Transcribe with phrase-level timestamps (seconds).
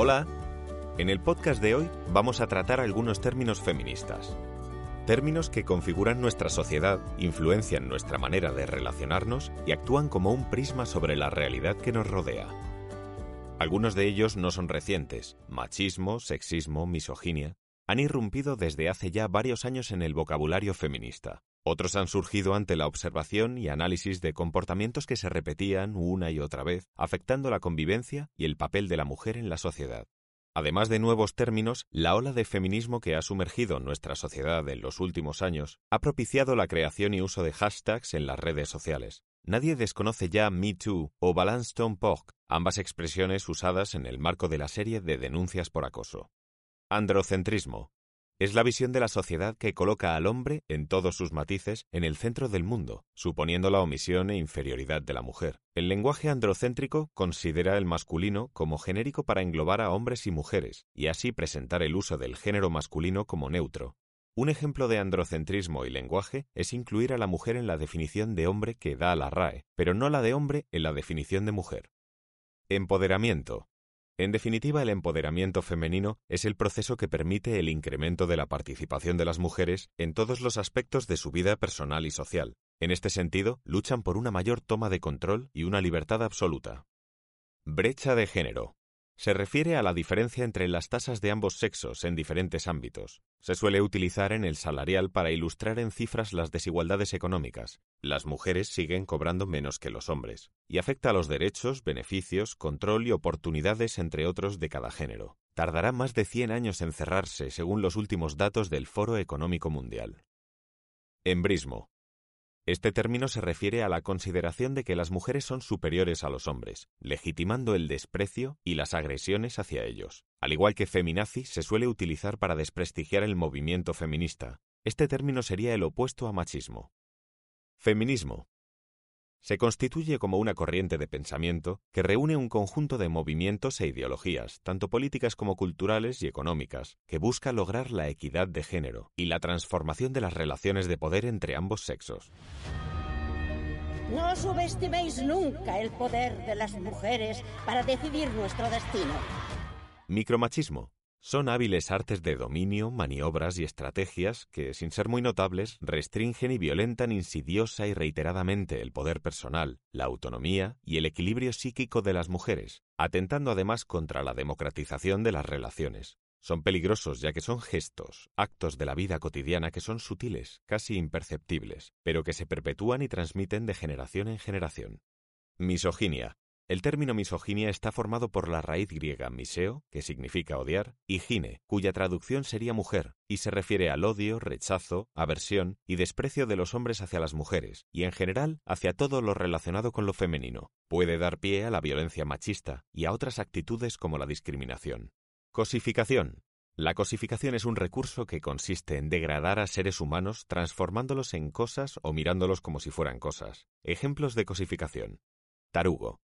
[0.00, 0.28] Hola,
[0.96, 4.36] en el podcast de hoy vamos a tratar algunos términos feministas.
[5.08, 10.86] Términos que configuran nuestra sociedad, influencian nuestra manera de relacionarnos y actúan como un prisma
[10.86, 12.46] sobre la realidad que nos rodea.
[13.58, 15.36] Algunos de ellos no son recientes.
[15.48, 17.56] Machismo, sexismo, misoginia
[17.88, 21.42] han irrumpido desde hace ya varios años en el vocabulario feminista.
[21.70, 26.40] Otros han surgido ante la observación y análisis de comportamientos que se repetían una y
[26.40, 30.06] otra vez, afectando la convivencia y el papel de la mujer en la sociedad.
[30.54, 34.98] Además de nuevos términos, la ola de feminismo que ha sumergido nuestra sociedad en los
[34.98, 39.22] últimos años ha propiciado la creación y uso de hashtags en las redes sociales.
[39.44, 44.56] Nadie desconoce ya Me Too o Balance Pork, ambas expresiones usadas en el marco de
[44.56, 46.30] la serie de denuncias por acoso.
[46.88, 47.90] Androcentrismo.
[48.40, 52.04] Es la visión de la sociedad que coloca al hombre, en todos sus matices, en
[52.04, 55.58] el centro del mundo, suponiendo la omisión e inferioridad de la mujer.
[55.74, 61.08] El lenguaje androcéntrico considera el masculino como genérico para englobar a hombres y mujeres, y
[61.08, 63.96] así presentar el uso del género masculino como neutro.
[64.36, 68.46] Un ejemplo de androcentrismo y lenguaje es incluir a la mujer en la definición de
[68.46, 71.90] hombre que da la RAE, pero no la de hombre en la definición de mujer.
[72.68, 73.68] Empoderamiento.
[74.20, 79.16] En definitiva, el empoderamiento femenino es el proceso que permite el incremento de la participación
[79.16, 82.56] de las mujeres en todos los aspectos de su vida personal y social.
[82.80, 86.84] En este sentido, luchan por una mayor toma de control y una libertad absoluta.
[87.64, 88.77] Brecha de género
[89.18, 93.20] se refiere a la diferencia entre las tasas de ambos sexos en diferentes ámbitos.
[93.40, 97.80] Se suele utilizar en el salarial para ilustrar en cifras las desigualdades económicas.
[98.00, 103.08] Las mujeres siguen cobrando menos que los hombres, y afecta a los derechos, beneficios, control
[103.08, 105.36] y oportunidades entre otros de cada género.
[105.54, 110.22] Tardará más de 100 años en cerrarse según los últimos datos del Foro Económico Mundial.
[111.24, 111.90] Embrismo
[112.72, 116.46] este término se refiere a la consideración de que las mujeres son superiores a los
[116.48, 120.24] hombres, legitimando el desprecio y las agresiones hacia ellos.
[120.38, 124.60] Al igual que feminazi se suele utilizar para desprestigiar el movimiento feminista.
[124.84, 126.92] Este término sería el opuesto a machismo.
[127.78, 128.47] Feminismo
[129.40, 134.60] se constituye como una corriente de pensamiento que reúne un conjunto de movimientos e ideologías,
[134.62, 139.40] tanto políticas como culturales y económicas, que busca lograr la equidad de género y la
[139.40, 142.30] transformación de las relaciones de poder entre ambos sexos.
[144.10, 149.12] No subestiméis nunca el poder de las mujeres para decidir nuestro destino.
[150.08, 150.90] Micromachismo
[151.20, 156.58] son hábiles artes de dominio, maniobras y estrategias que, sin ser muy notables, restringen y
[156.58, 162.28] violentan insidiosa y reiteradamente el poder personal, la autonomía y el equilibrio psíquico de las
[162.28, 166.18] mujeres, atentando además contra la democratización de las relaciones.
[166.40, 170.96] Son peligrosos ya que son gestos, actos de la vida cotidiana que son sutiles, casi
[170.96, 175.00] imperceptibles, pero que se perpetúan y transmiten de generación en generación.
[175.58, 176.36] Misoginia
[176.68, 181.62] el término misoginia está formado por la raíz griega miseo, que significa odiar, y gine,
[181.66, 186.74] cuya traducción sería mujer, y se refiere al odio, rechazo, aversión y desprecio de los
[186.74, 190.70] hombres hacia las mujeres, y en general hacia todo lo relacionado con lo femenino.
[190.88, 195.12] Puede dar pie a la violencia machista y a otras actitudes como la discriminación.
[195.52, 196.42] Cosificación.
[196.76, 201.98] La cosificación es un recurso que consiste en degradar a seres humanos transformándolos en cosas
[202.02, 203.66] o mirándolos como si fueran cosas.
[203.82, 205.18] Ejemplos de cosificación.
[205.72, 206.20] Tarugo.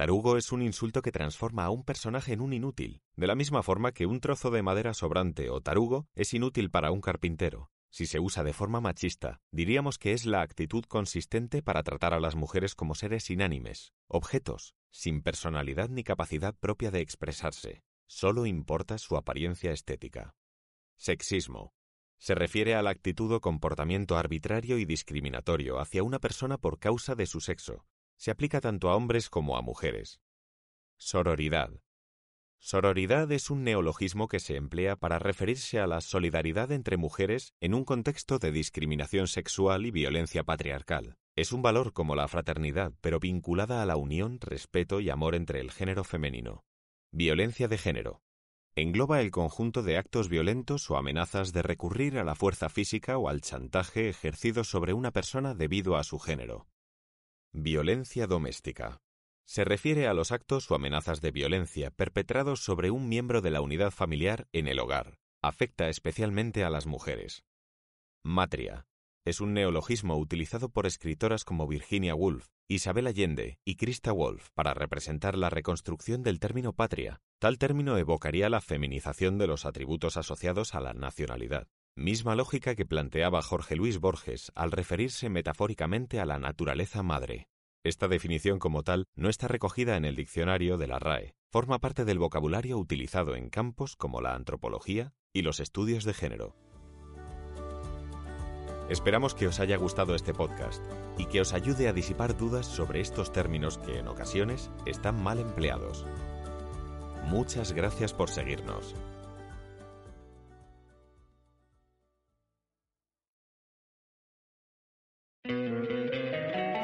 [0.00, 3.62] Tarugo es un insulto que transforma a un personaje en un inútil, de la misma
[3.62, 7.70] forma que un trozo de madera sobrante o tarugo es inútil para un carpintero.
[7.90, 12.18] Si se usa de forma machista, diríamos que es la actitud consistente para tratar a
[12.18, 17.82] las mujeres como seres inánimes, objetos, sin personalidad ni capacidad propia de expresarse.
[18.06, 20.34] Solo importa su apariencia estética.
[20.96, 21.74] Sexismo.
[22.16, 27.14] Se refiere a la actitud o comportamiento arbitrario y discriminatorio hacia una persona por causa
[27.14, 27.84] de su sexo,
[28.20, 30.20] se aplica tanto a hombres como a mujeres.
[30.98, 31.70] Sororidad.
[32.58, 37.72] Sororidad es un neologismo que se emplea para referirse a la solidaridad entre mujeres en
[37.72, 41.16] un contexto de discriminación sexual y violencia patriarcal.
[41.34, 45.60] Es un valor como la fraternidad, pero vinculada a la unión, respeto y amor entre
[45.60, 46.66] el género femenino.
[47.12, 48.20] Violencia de género.
[48.74, 53.30] Engloba el conjunto de actos violentos o amenazas de recurrir a la fuerza física o
[53.30, 56.66] al chantaje ejercido sobre una persona debido a su género.
[57.52, 59.00] Violencia doméstica.
[59.44, 63.60] Se refiere a los actos o amenazas de violencia perpetrados sobre un miembro de la
[63.60, 65.18] unidad familiar en el hogar.
[65.42, 67.42] Afecta especialmente a las mujeres.
[68.22, 68.86] Matria.
[69.24, 74.72] Es un neologismo utilizado por escritoras como Virginia Woolf, Isabel Allende y Christa Wolf para
[74.72, 77.20] representar la reconstrucción del término patria.
[77.40, 81.66] Tal término evocaría la feminización de los atributos asociados a la nacionalidad.
[81.96, 87.48] Misma lógica que planteaba Jorge Luis Borges al referirse metafóricamente a la naturaleza madre.
[87.82, 91.34] Esta definición como tal no está recogida en el diccionario de la RAE.
[91.50, 96.54] Forma parte del vocabulario utilizado en campos como la antropología y los estudios de género.
[98.88, 100.82] Esperamos que os haya gustado este podcast
[101.16, 105.38] y que os ayude a disipar dudas sobre estos términos que en ocasiones están mal
[105.38, 106.04] empleados.
[107.26, 108.94] Muchas gracias por seguirnos.